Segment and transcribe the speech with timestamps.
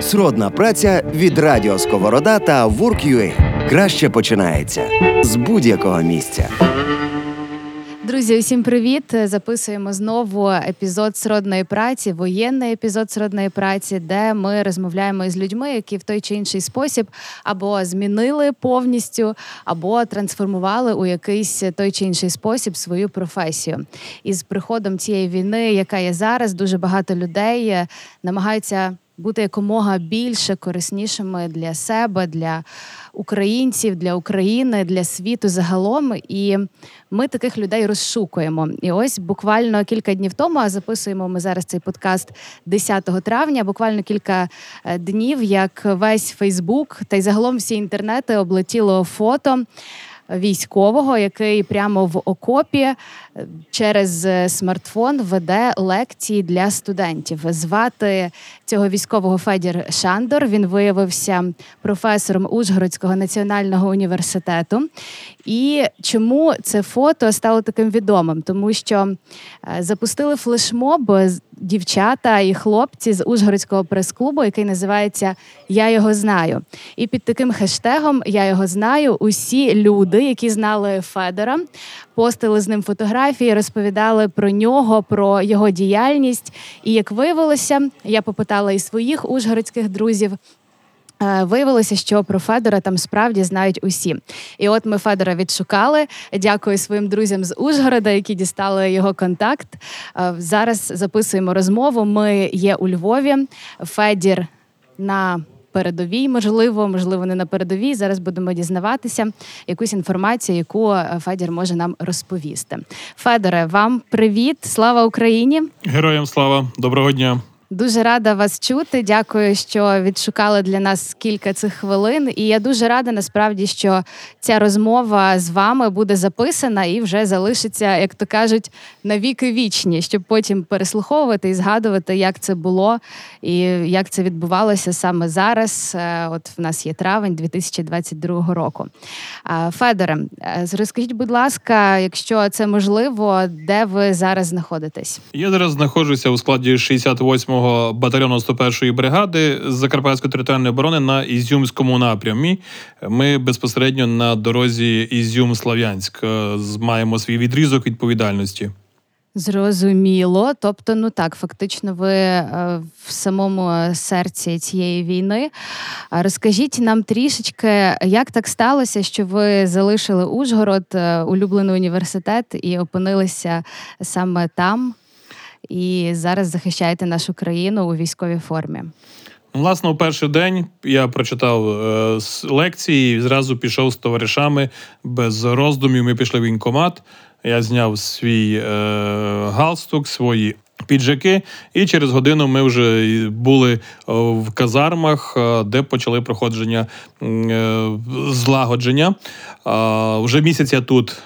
[0.00, 3.32] Сродна праця від Радіо Сковорода та Work.ua.
[3.68, 4.88] Краще починається
[5.22, 6.48] з будь-якого місця.
[8.04, 9.14] Друзі, усім привіт!
[9.24, 15.96] Записуємо знову епізод сродної праці, воєнний епізод сродної праці, де ми розмовляємо із людьми, які
[15.96, 17.06] в той чи інший спосіб
[17.44, 19.34] або змінили повністю,
[19.64, 23.86] або трансформували у якийсь той чи інший спосіб свою професію.
[24.22, 27.76] І з приходом цієї війни, яка є зараз, дуже багато людей
[28.22, 32.64] намагаються бути якомога більше кориснішими для себе, для
[33.12, 36.12] українців, для України, для світу загалом.
[36.28, 36.58] І
[37.10, 38.68] ми таких людей розшукуємо.
[38.82, 42.30] І ось буквально кілька днів тому а записуємо ми зараз цей подкаст
[42.66, 43.64] 10 травня.
[43.64, 44.48] Буквально кілька
[44.84, 49.64] е, днів, як весь Фейсбук та й загалом всі інтернети облетіло фото
[50.30, 52.96] військового, який прямо в окопі е,
[53.70, 57.40] через е, смартфон веде лекції для студентів.
[57.44, 58.30] Звати
[58.64, 60.46] цього військового Федір Шандор.
[60.46, 61.44] Він виявився
[61.82, 64.88] професором Ужгородського національного університету.
[65.44, 68.42] І чому це фото стало таким відомим?
[68.42, 69.08] Тому що
[69.78, 71.12] е, запустили флешмоб
[71.56, 75.34] дівчата і хлопці з Ужгородського прес-клубу, який називається
[75.68, 76.62] Я його знаю.
[76.96, 79.16] І під таким хештегом Я його знаю.
[79.20, 81.58] Усі люди, які знали Федора,
[82.14, 86.52] постили з ним фотографії, розповідали про нього, про його діяльність.
[86.84, 90.32] І як виявилося, я попитала і своїх ужгородських друзів.
[91.22, 94.16] Е, виявилося, що про Федора там справді знають усі.
[94.58, 96.06] І от ми Федора відшукали.
[96.32, 99.68] Дякую своїм друзям з Ужгорода, які дістали його контакт.
[100.16, 102.04] Е, зараз записуємо розмову.
[102.04, 103.36] Ми є у Львові.
[103.84, 104.46] Федір
[104.98, 105.40] на
[105.76, 107.94] передовій, можливо, можливо, не на передовій.
[107.94, 109.32] Зараз будемо дізнаватися
[109.66, 112.78] якусь інформацію, яку е, Федір може нам розповісти.
[113.16, 115.62] Федоре, вам привіт, слава Україні!
[115.84, 117.40] Героям слава, доброго дня.
[117.70, 119.02] Дуже рада вас чути.
[119.02, 122.32] Дякую, що відшукали для нас кілька цих хвилин.
[122.36, 124.02] І я дуже рада насправді, що
[124.40, 128.70] ця розмова з вами буде записана і вже залишиться, як то кажуть,
[129.04, 132.98] на віки вічні, щоб потім переслуховувати і згадувати, як це було
[133.42, 133.58] і
[133.90, 135.92] як це відбувалося саме зараз.
[135.98, 138.86] Е, от в нас є травень 2022 року.
[139.70, 145.20] Федоре, е, розкажіть, будь ласка, якщо це можливо, де ви зараз знаходитесь?
[145.32, 151.22] Я зараз знаходжуся у складі 68 го батальйону 101-ї бригади з Закарпатської територіальної оборони на
[151.22, 152.58] Ізюмському напрямі.
[153.08, 158.70] Ми безпосередньо на дорозі Ізюм-Слав'янськ е, маємо свій відрізок відповідальності.
[159.38, 165.50] Зрозуміло, тобто, ну так, фактично, ви е, в самому серці цієї війни.
[166.10, 173.64] Розкажіть нам трішечки, як так сталося, що ви залишили Ужгород, е, улюблений університет, і опинилися
[174.02, 174.94] саме там,
[175.68, 178.82] і зараз захищаєте нашу країну у військовій формі?
[179.54, 184.70] Ну, власне, у перший день я прочитав е, лекції і зразу пішов з товаришами
[185.04, 186.04] без роздумів.
[186.04, 187.02] Ми пішли в інкомат.
[187.44, 188.70] Я зняв свій е,
[189.50, 190.56] галстук, свої
[190.86, 191.42] піджаки,
[191.74, 193.78] і через годину ми вже були е,
[194.14, 196.86] в казармах, е, де почали проходження
[197.22, 197.88] е,
[198.28, 199.14] злагодження.
[200.22, 201.16] Вже місяць я тут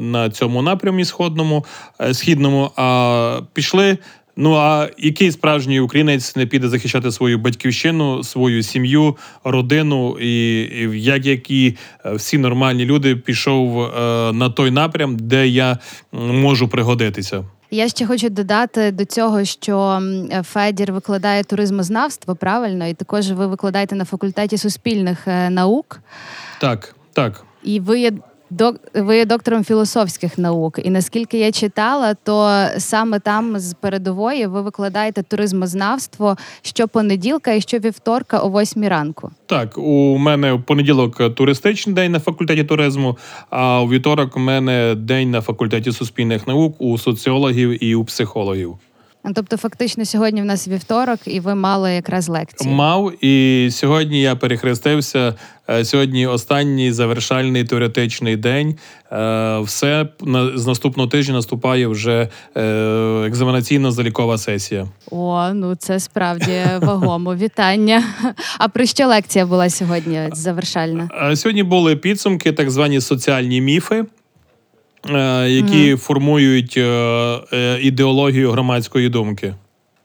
[0.00, 1.64] на цьому напрямі сходному,
[2.12, 2.70] східному.
[2.76, 3.98] А пішли
[4.42, 11.02] Ну а який справжній українець не піде захищати свою батьківщину, свою сім'ю, родину, і, і
[11.02, 11.76] як які
[12.14, 15.78] всі нормальні люди пішов е, на той напрям, де я
[16.12, 17.44] можу пригодитися?
[17.70, 20.02] Я ще хочу додати до цього, що
[20.42, 26.00] Федір викладає туризмознавство правильно, і також ви викладаєте на факультеті суспільних е, наук.
[26.60, 27.44] Так, так.
[27.64, 28.12] І ви є
[28.50, 34.46] Док, ви є доктором філософських наук, і наскільки я читала, то саме там з передової
[34.46, 39.30] ви викладаєте туризмознавство щопонеділка і щовівторка о восьмій ранку.
[39.46, 43.18] Так, у мене понеділок туристичний день на факультеті туризму.
[43.50, 48.78] А у вівторок у мене день на факультеті суспільних наук у соціологів і у психологів.
[49.34, 52.74] Тобто, фактично, сьогодні в нас вівторок, і ви мали якраз лекцію.
[52.74, 55.34] Мав і сьогодні я перехрестився.
[55.70, 58.78] Е, сьогодні останній завершальний теоретичний день.
[59.12, 60.08] Е, все
[60.54, 62.62] з наступного тижня наступає вже е,
[63.26, 64.86] екзаменаційна залікова сесія.
[65.10, 67.34] О, ну це справді вагомо.
[67.34, 68.04] Вітання.
[68.58, 70.28] А про що лекція була сьогодні?
[70.32, 71.08] Завершальна?
[71.34, 74.04] Сьогодні були підсумки, так звані соціальні міфи.
[75.08, 76.82] Е, які mm формують е,
[77.52, 79.54] е, ідеологію громадської думки.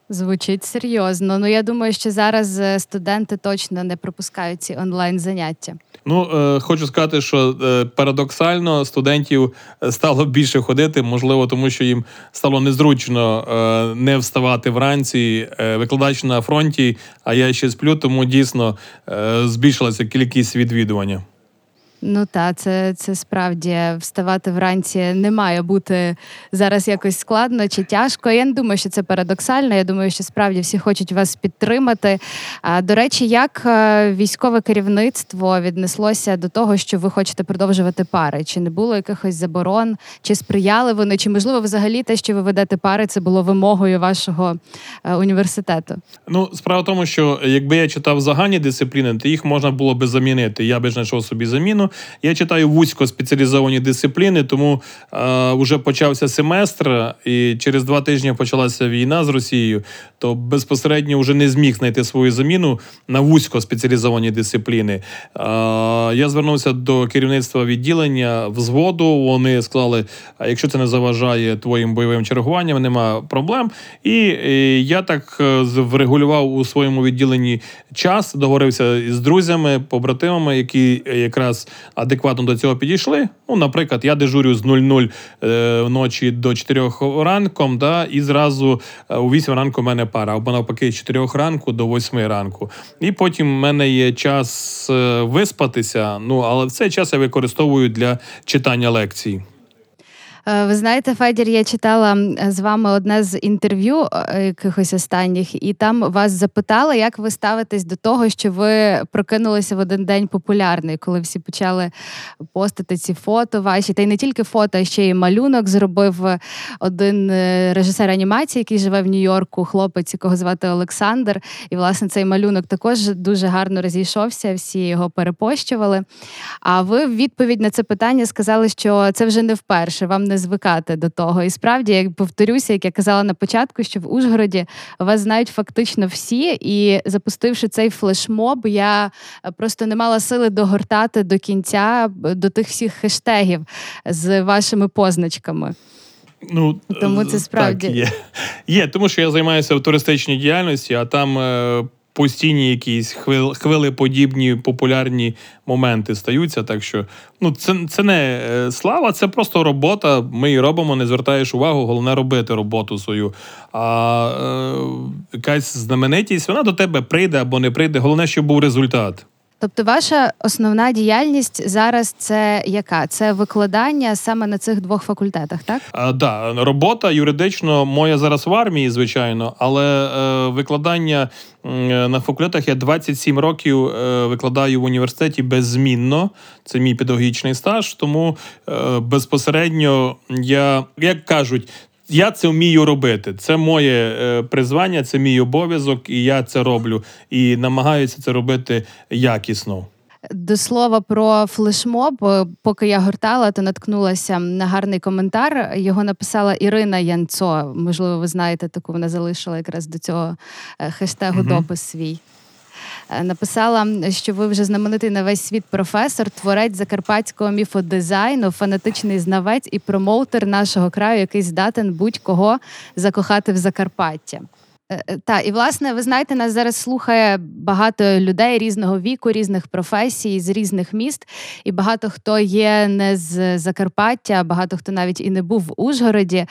[0.10, 1.40] Звучить серйозно.
[1.40, 5.74] Ну я думаю, що зараз студенти точно не пропускають ці онлайн заняття.
[6.08, 9.54] Ну, е, хочу сказати, що е, парадоксально студентів
[9.90, 13.48] стало більше ходити, можливо, тому що їм стало незручно
[13.92, 15.48] е, не вставати вранці.
[15.60, 18.78] Викладач на фронті, а я ще сплю, тому дійсно
[19.46, 21.22] збільшилася кількість відвідування.
[22.02, 26.16] Ну та це, це справді вставати вранці не має бути
[26.52, 28.32] зараз якось складно чи тяжко.
[28.32, 29.76] Я не думаю, що це парадоксально.
[29.76, 32.20] Я думаю, що справді всі хочуть вас підтримати.
[32.62, 38.44] А, До речі, як е, військове керівництво віднеслося до того, що ви хочете продовжувати пари?
[38.44, 42.78] Чи не було якихось заборон, чи сприяли вони, чи можливо взагалі те, що ви ведете
[42.78, 44.56] пари, це було вимогою вашого
[45.04, 45.96] е, університету?
[46.28, 50.08] Ну, справа в тому, що якби я читав загальні дисципліни, то їх можна було би
[50.08, 50.66] замінити.
[50.66, 51.90] Я би знайшов собі заміну.
[52.24, 54.82] Я читаю вузько спеціалізовані дисципліни, тому
[55.14, 59.84] е, вже почався семестр, і через два тижні почалася війна з Росією.
[60.18, 64.94] То безпосередньо вже не зміг знайти свою заміну на вузько спеціалізовані дисципліни.
[64.94, 65.02] Е,
[66.16, 69.06] я звернувся до керівництва відділення взводу.
[69.06, 70.06] Вони сказали:
[70.38, 73.72] а якщо це не заважає твоїм бойовим чергуванням, нема проблем.
[74.04, 77.62] І, і я так е, врегулював у своєму відділенні
[77.94, 83.28] час, договорився з друзями, побратимами, які якраз адекватно до цього підійшли.
[83.50, 85.02] Ну, наприклад, я дежурю з 00
[85.90, 86.92] ночі вночі до 4
[87.24, 91.28] ранком, да, і зразу е, у 8 ранку в мене пара, або навпаки, з 4
[91.34, 92.72] ранку до 8 ранку.
[93.00, 96.20] І потім в мене є час е, виспатися.
[96.20, 99.42] Ну, але в цей час я використовую для читання лекцій.
[100.48, 105.74] Е, ви знаєте, Федір, я читала з вами одне з інтерв'ю е, якихось останніх, і
[105.74, 110.98] там вас запитали, як ви ставитесь до того, що ви прокинулися в один день популярний,
[110.98, 111.92] коли всі почали
[112.54, 113.94] постити ці фото ваші.
[113.94, 116.26] Та й не тільки фото, а ще й малюнок зробив
[116.80, 121.42] один е, режисер анімації, який живе в Нью-Йорку, хлопець, якого звати Олександр.
[121.70, 126.04] І, власне, цей малюнок також дуже гарно розійшовся, всі його перепощували.
[126.62, 130.06] А ви в відповідь на це питання сказали, що це вже не вперше.
[130.06, 131.44] Вам не не звикати до того.
[131.44, 134.66] І справді, як повторюся, як я казала на початку, що в Ужгороді
[135.00, 139.12] вас знають фактично всі, і запустивши цей флешмоб, я
[139.46, 143.66] е, просто не мала сили догортати до кінця до тих всіх хештегів
[144.06, 145.76] з вашими позначками.
[146.52, 148.12] Ну тому це справді так, є.
[148.68, 151.84] Є, тому що я займаюся в туристичній діяльності, а там е,
[152.16, 155.36] постійні якісь хвили, хвилеподібні популярні
[155.66, 156.64] моменти стаються.
[156.64, 157.06] Так що
[157.42, 160.22] ну це це не е, слава, це просто робота.
[160.22, 163.34] Ми її робимо, не звертаєш увагу, головне робити роботу свою.
[163.72, 168.00] А е, якась знаменитість вона до тебе прийде або не прийде.
[168.00, 169.26] Головне, щоб був результат.
[169.60, 173.08] Тобто, ваша основна діяльність зараз це яка?
[173.08, 175.82] Це викладання саме на цих двох факультетах, так?
[175.92, 181.30] А, да, робота юридично моя зараз в армії, звичайно, але е, викладання
[181.66, 181.70] е,
[182.08, 186.30] на факультетах я 27 років е, викладаю в університеті беззмінно.
[186.66, 188.38] Це мій педагогічний стаж, тому
[188.70, 191.70] е, безпосередньо я як кажуть.
[192.10, 193.34] Я це вмію робити.
[193.34, 197.04] Це моє е, призвання, це мій обов'язок, і я це роблю.
[197.30, 199.86] І намагаюся це робити якісно.
[200.32, 205.74] До слова про флешмоб, е, поки я гортала, то наткнулася на гарний коментар.
[205.76, 207.74] Його написала Ірина Янцо.
[207.76, 210.38] Можливо, ви знаєте, таку вона залишила якраз до цього
[210.80, 211.50] е, хештегу угу.
[211.50, 212.20] допис свій.
[213.10, 219.70] Е, написала, що ви вже знаменитий на весь світ професор, творець закарпатського міфодизайну, фанатичний знавець
[219.72, 222.60] і промоутер нашого краю, який здатен будь-кого
[222.96, 224.40] закохати в Закарпаття.
[224.90, 229.68] Е, е, так, і власне, ви знаєте, нас зараз слухає багато людей різного віку, різних
[229.68, 231.28] професій, з різних міст,
[231.64, 236.46] і багато хто є не з Закарпаття, багато хто навіть і не був в Ужгороді.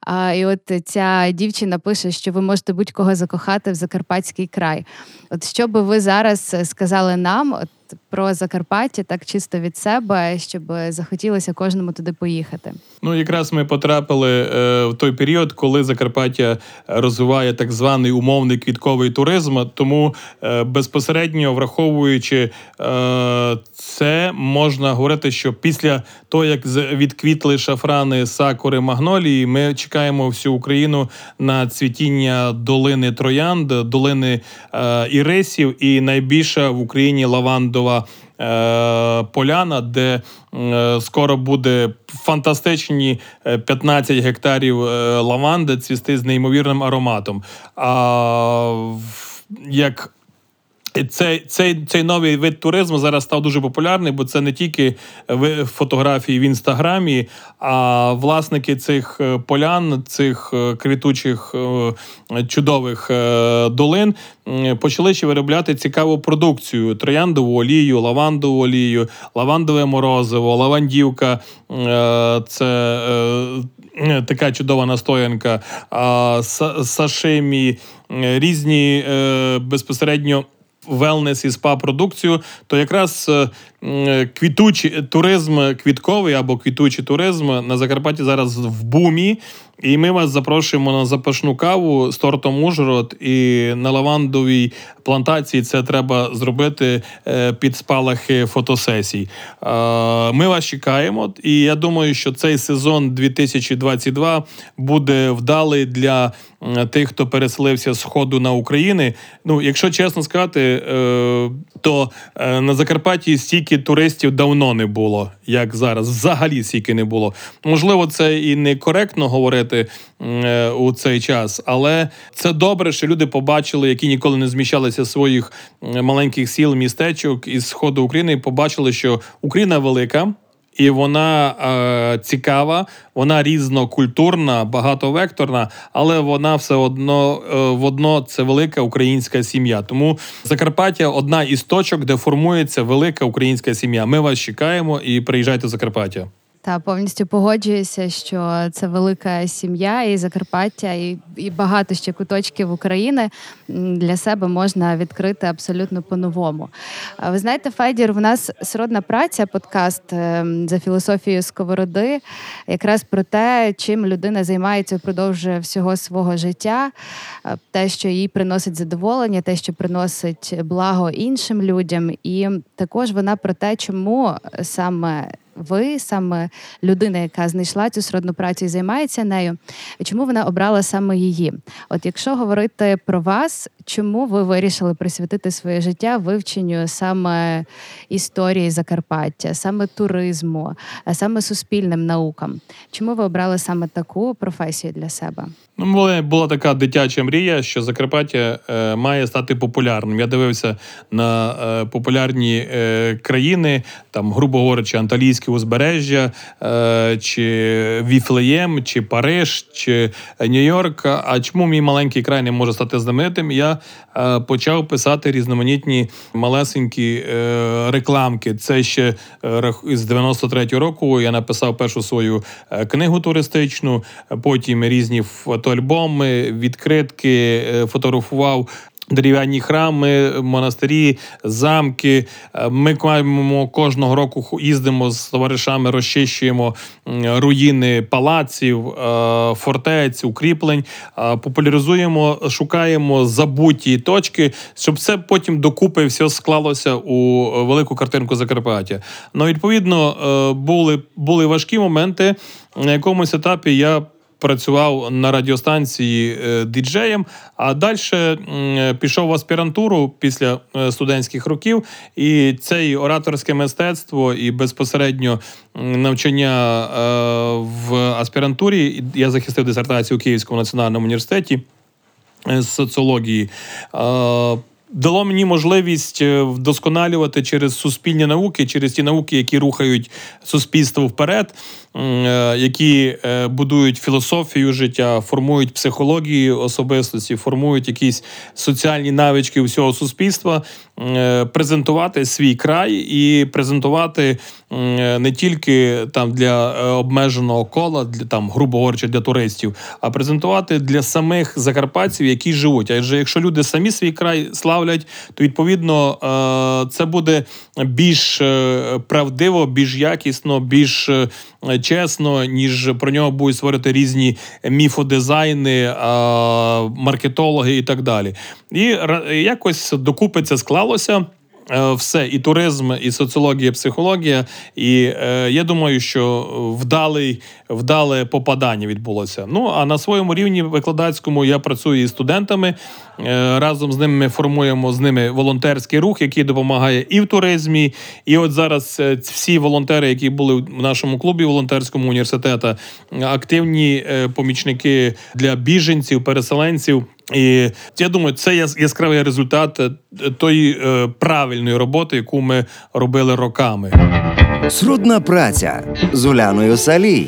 [0.00, 4.86] А, І от ця дівчина пише, що ви можете будь-кого закохати в Закарпатський край.
[5.30, 7.52] От що би ви зараз сказали нам?
[7.52, 7.68] От
[8.10, 12.72] про Закарпаття так чисто від себе, щоб захотілося кожному туди поїхати.
[13.02, 19.10] Ну якраз ми потрапили е, в той період, коли Закарпаття розвиває так званий умовний квітковий
[19.10, 19.58] туризм.
[19.74, 28.80] Тому е, безпосередньо враховуючи е, це, можна говорити, що після того, як відквітли шафрани сакури
[28.80, 31.08] магнолії, ми чекаємо всю Україну
[31.38, 34.40] на цвітіння долини Троянд, долини
[35.10, 38.04] Ірисів, і найбільша в Україні лавандова Києва.
[38.40, 40.20] Е, поляна, де
[40.54, 43.20] е, скоро буде фантастичні
[43.66, 44.76] 15 е, гектарів
[45.20, 47.42] лаванди цвісти з неймовірним ароматом.
[47.76, 48.88] А
[49.70, 50.14] як
[51.10, 54.94] Цей цей, цей новий вид туризму зараз став дуже популярний, бо це не тільки
[55.64, 63.10] фотографії в інстаграмі, а власники цих е, полян, цих е, квітучих е, чудових
[63.70, 64.14] долин
[64.80, 71.40] почали ще виробляти цікаву продукцію: трояндову олію, лавандову олію, лавандове морозиво, лавандівка.
[72.48, 73.00] Це
[74.26, 75.60] така чудова настоянка,
[76.82, 77.78] сашимі,
[78.10, 79.04] різні
[79.60, 80.44] безпосередньо
[80.88, 83.30] велнес і спа продукцію, то якраз
[83.82, 89.38] е, квітучий туризм квітковий або квітучий туризм на Закарпатті зараз в бумі.
[89.82, 94.72] І ми вас запрошуємо на запашну каву з тортом Ужгород і на лавандовій
[95.02, 99.28] плантації це треба зробити е, під спалахи фотосесій.
[100.32, 104.44] Ми вас чекаємо, і я думаю, що цей сезон 2022
[104.76, 106.32] буде вдалий для
[106.90, 109.12] тих, хто переселився з ходу на Україну.
[109.44, 110.73] Ну, якщо чесно сказати, е,
[111.80, 116.08] то е, на Закарпатті стільки туристів давно не було, як зараз.
[116.08, 117.34] Взагалі стільки не було.
[117.64, 119.86] Можливо, це і не коректно говорити
[120.20, 125.52] е, у цей час, але це добре, що люди побачили, які ніколи не зміщалися своїх
[125.82, 130.34] маленьких сіл, містечок із сходу України, побачили, що Україна велика
[130.74, 131.54] і вона
[132.14, 139.82] е, цікава, вона різнокультурна, багатовекторна, але вона все одно е, водно це велика українська сім'я.
[139.82, 144.06] Тому Закарпаття одна із точок, де формується велика українська сім'я.
[144.06, 146.26] Ми вас чекаємо і приїжджайте в Закарпаття.
[146.64, 153.30] Та повністю погоджуюся, що це велика сім'я і Закарпаття, і і багато ще куточків України
[153.68, 156.68] для себе можна відкрити абсолютно по-новому.
[157.30, 162.20] Ви знаєте, Федір, в нас сродна праця, подкаст ем, за філософією сковороди,
[162.66, 166.90] якраз про те, чим людина займається впродовж всього свого життя,
[167.46, 173.36] е, те, що їй приносить задоволення, те, що приносить благо іншим людям, і також вона
[173.36, 176.48] про те, чому саме ви саме
[176.82, 179.58] людина, яка знайшла цю сродну працю і займається нею,
[180.04, 181.52] чому вона обрала саме її?
[181.88, 187.64] От якщо говорити про вас, чому ви вирішили присвятити своє життя вивченню саме
[188.08, 190.72] історії Закарпаття, саме туризму,
[191.12, 192.60] саме суспільним наукам?
[192.90, 195.46] Чому ви обрали саме таку професію для себе?
[195.78, 200.20] Ну, була, така дитяча мрія, що Закарпаття е, має стати популярним.
[200.20, 200.76] Я дивився
[201.10, 207.44] на е, популярні е, країни, там, грубо говорячи, Анталійське узбережжя, е, чи
[208.06, 211.22] Віфлеєм, чи Париж, чи Нью-Йорк.
[211.26, 213.50] А чому мій маленький край не може стати знаменитим?
[213.50, 213.78] Я
[214.16, 218.54] е, почав писати різноманітні малесенькі е, рекламки.
[218.54, 219.14] Це ще
[219.84, 221.20] з 93-го року.
[221.20, 222.44] Я написав першу свою
[222.88, 224.04] книгу туристичну,
[224.42, 225.22] потім різні
[225.64, 228.68] фотоальбоми, відкритки, е, фотографував.
[229.10, 232.26] Дерев'яні храми, монастирі, замки.
[232.54, 236.74] Е, ми маємо кожного року їздимо з товаришами, розчищуємо
[237.24, 240.84] руїни палаців, е, фортець, укріплень,
[241.16, 249.00] популяризуємо, шукаємо забуті точки, щоб це потім докупи все склалося у велику картинку Закарпаття.
[249.34, 250.16] Ну, відповідно,
[250.56, 252.34] були, були важкі моменти.
[252.76, 254.02] На якомусь етапі я
[254.44, 257.98] працював на радіостанції е, діджеєм, а далі
[259.00, 261.84] пішов в аспірантуру після е, студентських років.
[262.16, 265.40] І це і ораторське мистецтво, і безпосередньо
[265.74, 266.88] навчання е,
[267.88, 269.04] в аспірантурі.
[269.14, 271.60] Я захистив дисертацію у Київському національному університеті
[272.46, 273.50] з соціології
[274.94, 280.10] дало мені можливість е, вдосконалювати через суспільні науки, через ті науки, які рухають
[280.44, 281.54] суспільство вперед,
[281.96, 282.00] е,
[282.58, 288.24] які е, будують філософію життя, формують психологію особистості, формують якісь
[288.54, 290.62] соціальні навички всього суспільства,
[291.52, 294.38] презентувати свій край і презентувати
[295.18, 301.02] не тільки там для обмеженого кола, для там, грубо говорячи, для туристів, а презентувати для
[301.02, 302.90] самих закарпатців, які живуть.
[302.90, 306.18] Адже якщо люди самі свій край славлять, то відповідно
[306.86, 307.44] е, це буде
[307.84, 311.28] більш е, правдиво, більш якісно, більш е,
[311.82, 315.94] чесно, ніж про нього будуть створити різні міфодизайни,
[316.96, 318.34] маркетологи і так далі.
[318.70, 318.82] І
[319.42, 321.26] якось докупи це склалося.
[321.70, 324.46] Е, все, і туризм, і соціологія, психологія.
[324.76, 326.48] І е, я думаю, що
[326.80, 329.46] вдалий, вдале попадання відбулося.
[329.48, 332.74] Ну а на своєму рівні викладацькому я працюю із студентами.
[333.20, 337.94] Е, разом з ними ми формуємо з ними волонтерський рух, який допомагає і в туризмі.
[338.26, 342.76] І от зараз е, всі волонтери, які були в нашому клубі волонтерському університету,
[343.22, 347.06] активні помічники для біженців, переселенців.
[347.32, 349.90] І я думаю, це яс- яскравий результат е,
[350.38, 352.64] тої е, правильної роботи, яку ми
[352.94, 353.92] робили роками.
[354.68, 357.26] Сродна праця з Уляною Салій.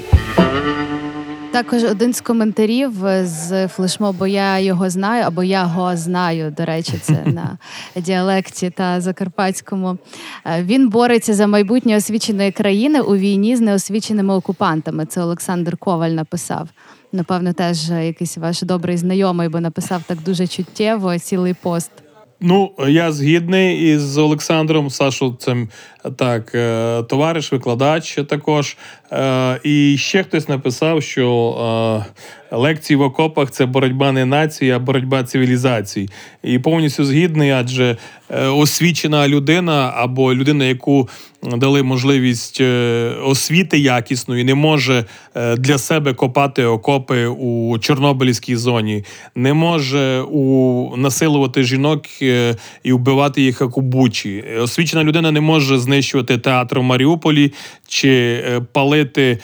[1.53, 6.55] Також один з коментарів з флешмобу Я його знаю, або я го знаю.
[6.57, 7.59] До речі, це на
[7.97, 9.99] діалекті та закарпатському.
[10.47, 15.07] Е, Він бореться за майбутнє освіченої країни у війні з неосвіченими окупантами.
[15.07, 16.69] Це Олександр Коваль написав.
[17.17, 21.91] Напевно, теж якийсь ваш добрий знайомий, бо написав так дуже чуттєво цілий пост.
[22.41, 24.91] Ну, я згідний із Олександром.
[24.91, 25.57] Сашу, це
[26.17, 28.77] так, е, товариш, викладач також.
[29.13, 32.05] Е, І ще хтось написав, що
[32.46, 36.09] е, лекції в окопах це боротьба не нації, а боротьба цивілізацій.
[36.43, 37.97] І повністю згідний, адже
[38.31, 41.09] е, освічена людина або людина, яку
[41.43, 49.05] дали можливість е, освіти якісної, не може е, для себе копати окопи у Чорнобильській зоні,
[49.35, 52.23] не може у насилувати жінок
[52.83, 54.45] і вбивати їх як у Бучі.
[54.61, 57.53] Освічена людина не може знищувати театр в Маріуполі
[57.89, 59.39] чи палити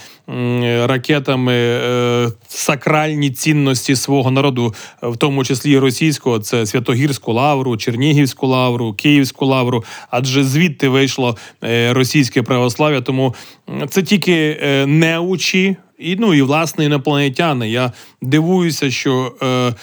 [0.87, 8.93] ракетами е, сакральні цінності свого народу, в тому числі російського, це Святогірську лавру, Чернігівську лавру,
[8.93, 13.01] Київську лавру, адже звідти вийшло е, російське православ'я.
[13.01, 13.35] Тому
[13.89, 15.77] це тільки е, неучі.
[16.03, 17.71] І ну і власне інопланетяни.
[17.71, 17.93] Я
[18.23, 19.75] дивуюся, що е,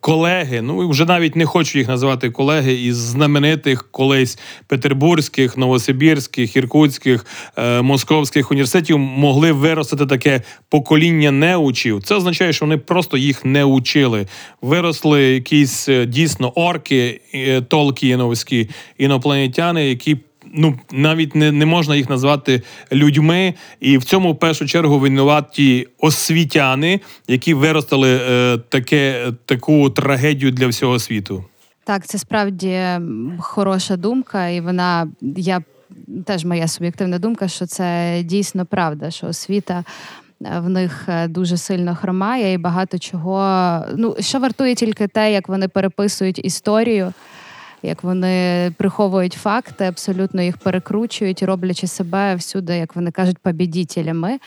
[0.00, 7.26] колеги, ну вже навіть не хочу їх називати колеги із знаменитих колись петербурзьких, новосибірських, іркутських,
[7.56, 12.02] е, московських університетів могли виростити таке покоління неучів.
[12.02, 14.26] Це означає, що вони просто їх не учили.
[14.62, 20.16] Виросли якісь е, дійсно орки, е, толкіновські інопланетяни, які
[20.54, 25.88] ну навіть не, не можна їх назвати людьми, і в цьому в першу чергу винуваті
[25.98, 31.44] освітяни, які виростили е, таке, таку трагедію для всього світу.
[31.84, 32.80] Так, це справді
[33.38, 35.62] хороша думка, і вона я
[36.26, 39.84] теж моя суб'єктивна думка, що це дійсно правда, що освіта.
[40.44, 43.78] е, В них е, дуже сильно хромає, і багато чого.
[43.96, 47.12] Ну що вартує тільки те, як вони переписують історію,
[47.84, 54.38] як вони приховують факти, абсолютно їх перекручують, роблячи себе всюди, як вони кажуть, побідітелями,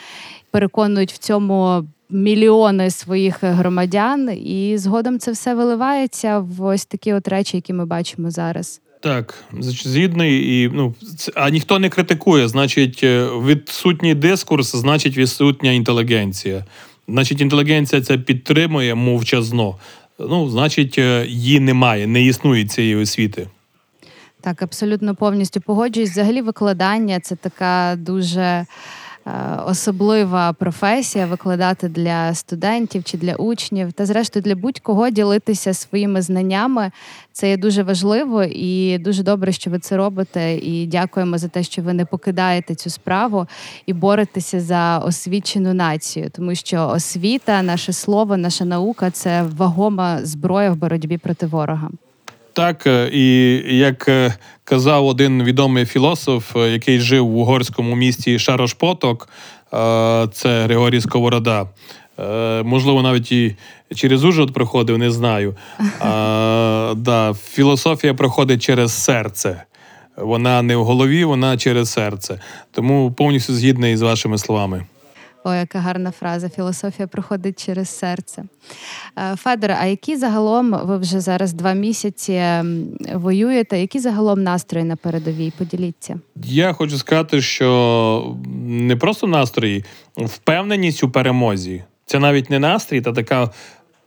[0.52, 7.28] переконують в цьому мільйони своїх громадян, і згодом це все виливається в ось такі от
[7.28, 8.82] речі, які ми бачимо зараз.
[9.00, 10.96] Так, згідний, і ну
[11.36, 12.48] а ніхто не критикує.
[12.48, 16.66] Значить, е, відсутній дискурс, значить, відсутня інтелігенція.
[17.08, 19.76] Значить, інтелігенція це підтримує мовчазно.
[20.20, 23.48] Ну, значить, е, її немає, не існує цієї освіти.
[24.42, 26.10] Так, абсолютно повністю погоджуюсь.
[26.10, 28.66] Взагалі, викладання це така дуже
[29.66, 36.92] особлива професія викладати для студентів чи для учнів, та зрештою для будь-кого ділитися своїми знаннями.
[37.32, 40.56] Це є дуже важливо і дуже добре, що ви це робите.
[40.56, 43.48] І дякуємо за те, що ви не покидаєте цю справу
[43.86, 50.72] і боретеся за освічену націю, тому що освіта, наше слово, наша наука це вагома зброя
[50.72, 51.90] в боротьбі проти ворога.
[52.58, 58.40] Так, е, і як е, казав один відомий філософ, е, який жив в угорському місті
[58.40, 59.30] Шарошпоток,
[60.32, 61.68] це Григорій Сковорода.
[62.64, 63.56] Можливо, навіть і
[63.96, 65.56] через Ужгород проходив, не знаю.
[66.00, 69.64] А, да, філософія проходить через серце.
[70.18, 72.40] Вона не в голові, вона через серце.
[72.72, 74.86] Тому повністю згідний з вашими словами.
[75.48, 76.50] О, яка гарна фраза.
[76.50, 78.44] Філософія проходить через серце.
[79.36, 82.44] Федор, а які загалом ви вже зараз два місяці
[83.14, 83.80] воюєте?
[83.80, 85.54] Які загалом настрої на передовій?
[85.58, 86.20] Поділіться.
[86.44, 88.36] Я хочу сказати, що
[88.68, 89.86] не просто настрої,
[90.18, 91.84] впевненість у перемозі.
[92.06, 93.50] Це навіть не настрій, та така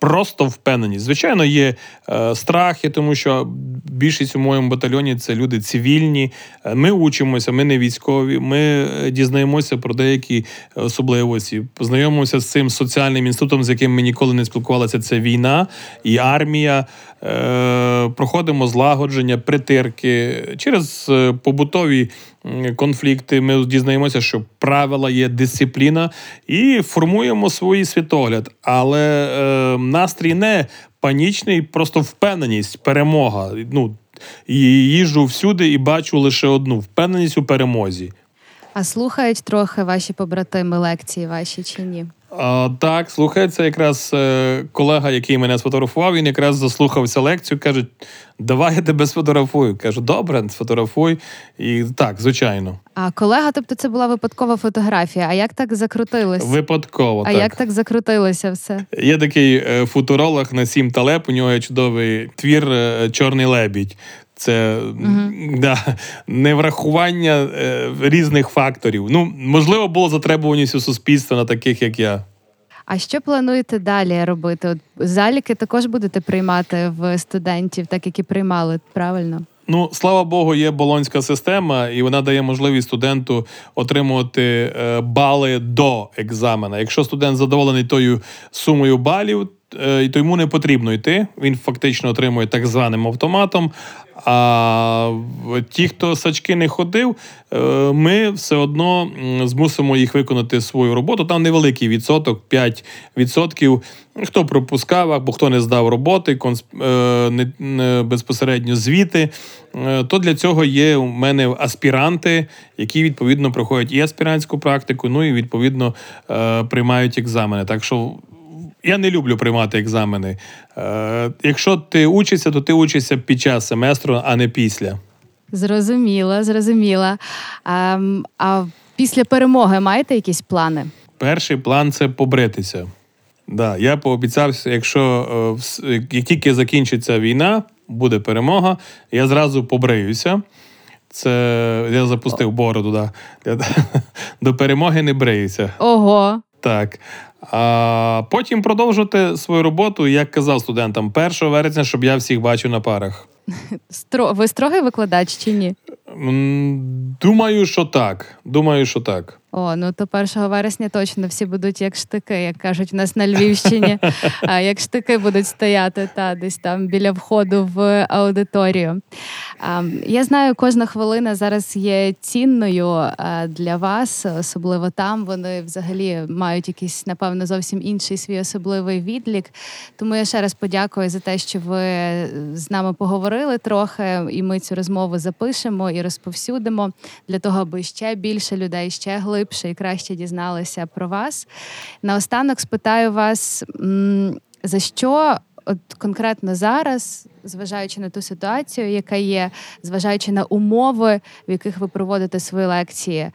[0.01, 1.05] просто впевненість.
[1.05, 1.75] Звичайно, є
[2.09, 3.49] е, страхи, тому що
[3.85, 6.33] більшість у моєму батальйоні це люди цивільні.
[6.65, 8.39] Е, Ми учимося, ми не військові.
[8.39, 11.63] Ми е, дізнаємося про деякі особливості.
[11.75, 15.01] Познайомимося з цим соціальним інститутом, з яким ми ніколи не спілкувалися.
[15.01, 15.67] Це війна
[16.05, 16.87] і армія.
[17.23, 22.11] Е, проходимо злагодження, притирки через е, побутові
[22.77, 23.41] конфлікти.
[23.41, 26.11] Ми дізнаємося, що правила є дисципліна,
[26.47, 28.51] і формуємо свій світогляд.
[28.63, 30.67] Але е, настрій не
[31.01, 33.51] панічний, просто впевненість, перемога.
[33.73, 33.97] Ну
[34.47, 34.57] і
[34.89, 38.13] їжджу всюди і бачу лише одну впевненість у перемозі.
[38.75, 42.07] А слухають трохи ваші побратими лекції ваші чи ні?
[42.31, 47.87] А, так, слухай, це якраз е, колега, який мене сфотографував, він якраз заслухався лекцію, каже:
[48.39, 49.77] давай я тебе сфотографую.
[49.77, 51.19] Кажу, добре, сфотографуй.
[51.59, 52.79] І так, звичайно.
[52.95, 55.27] А колега, тобто це була випадкова фотографія.
[55.29, 56.45] А як так закрутилось?
[56.47, 57.23] Випадково.
[57.27, 57.43] а так.
[57.43, 58.85] як так закрутилося все?
[58.99, 63.97] Є такий е, футуролог Насім Талеп, у нього є чудовий твір е, Чорний лебідь.
[64.41, 69.07] Це м, да, неврахування е, різних факторів.
[69.11, 72.25] Ну, можливо, було затребуваність у суспільства на таких, як я.
[72.87, 74.69] А що плануєте далі робити?
[74.69, 79.41] От заліки також будете приймати в студентів, так як і приймали, правильно?
[79.69, 86.09] Ну, слава Богу, є болонська система, і вона дає можливість студенту отримувати е, бали до
[86.17, 86.79] екзамена.
[86.79, 91.27] Якщо студент задоволений тою сумою балів, то йому не потрібно йти.
[91.43, 93.71] Він фактично отримує так званим автоматом.
[94.25, 95.13] А
[95.71, 97.17] ті, хто сачки не ходив,
[97.53, 97.59] е,
[97.93, 99.11] ми все одно
[99.45, 101.25] змусимо їх виконати свою роботу.
[101.25, 103.83] Там невеликий відсоток, 5%.
[104.25, 109.29] Хто пропускав або хто не здав роботи, конс- е, не, не безпосередньо звіти,
[109.75, 112.47] е, то для цього є у мене аспіранти,
[112.79, 115.95] які відповідно проходять і аспірантську практику, ну і відповідно
[116.31, 117.65] е, приймають екзамени.
[117.65, 118.13] Так що
[118.85, 120.37] я не люблю приймати екзамени.
[120.77, 124.99] Е, якщо ти учишся, то ти учишся під час семестру, а не після.
[125.53, 127.19] Зрозуміла, зрозуміла.
[127.65, 127.99] А,
[128.39, 128.65] а
[128.97, 130.87] після перемоги маєте якісь плани?
[131.19, 132.87] Перший план це побритися.
[133.49, 138.77] Да, я пообіцявся, якщо е, як тільки закінчиться війна, буде перемога,
[139.13, 140.43] я зразу побриюся.
[141.09, 141.31] Це
[141.93, 142.93] я запустив бороду.
[142.93, 143.11] Да.
[144.41, 145.73] До перемоги не бриюся.
[145.79, 146.99] Ого, Так.
[147.43, 152.81] А потім продовжувати свою роботу, як казав студентам, 1 вересня, щоб я всіх бачив на
[152.81, 153.29] парах.
[153.91, 154.33] Стро...
[154.33, 155.75] ви строгий викладач чи ні?
[157.21, 158.27] Думаю, що так.
[158.45, 159.41] Думаю, що так.
[159.53, 163.29] О, ну то 1 вересня точно всі будуть як штики, як кажуть у нас на
[163.29, 163.99] Львівщині.
[164.43, 169.01] а, як штики будуть стояти та десь там біля входу в аудиторію.
[169.61, 173.05] А, я знаю, кожна хвилина зараз є цінною
[173.49, 175.25] для вас, особливо там.
[175.25, 179.45] Вони взагалі мають якийсь, напевно, зовсім інший свій особливий відлік.
[179.97, 181.85] Тому я ще раз подякую за те, що ви
[182.57, 186.93] з нами поговорили трохи, і ми цю розмову запишемо і розповсюдимо
[187.29, 191.49] для того, аби ще більше людей, ще глибше і краще дізналися про вас.
[192.03, 193.65] Наостанок спитаю вас,
[194.65, 199.51] за що от конкретно зараз, зважаючи на ту ситуацію, яка є,
[199.83, 203.31] зважаючи на умови, в яких ви проводите свої лекції,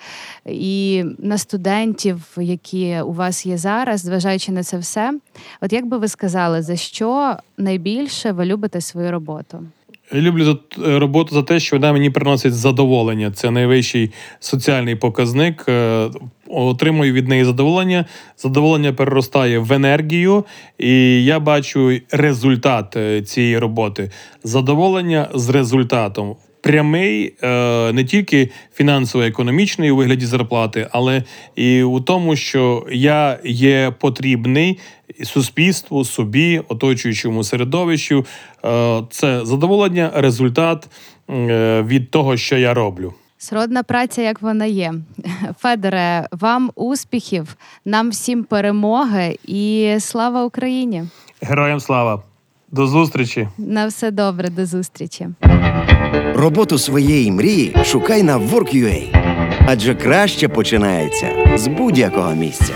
[0.45, 5.19] і на студентів, які у вас є зараз, зважаючи на це все,
[5.61, 9.63] от як би ви сказали, за що найбільше ви любите свою роботу?
[10.11, 13.31] Я люблю е, роботу за те, що вона мені приносить задоволення.
[13.31, 15.65] Це найвищий соціальний показник.
[15.69, 16.09] Е,
[16.47, 18.05] Отримую від неї задоволення.
[18.37, 20.45] Задоволення переростає в енергію,
[20.77, 24.11] і я бачу результат е, цієї роботи.
[24.43, 26.35] Задоволення з результатом.
[26.65, 31.23] Прямий е, не тільки фінансово-економічний у вигляді зарплати, але
[31.55, 34.79] і у тому, що я є потрібний
[35.23, 38.25] суспільству, собі, оточуючому середовищу.
[38.65, 40.87] Е, Це задоволення, результат
[41.29, 43.13] е, від того, що я роблю.
[43.37, 44.93] Сродна праця, як вона є.
[45.59, 51.03] Федоре, вам успіхів, нам всім перемоги і слава Україні!
[51.41, 52.23] Героям слава!
[52.71, 53.47] До зустрічі!
[53.57, 55.27] На все добре, до зустрічі.
[56.35, 59.03] Роботу своєї мрії шукай на Work.ua.
[59.67, 62.73] Адже краще починається з будь-якого місця.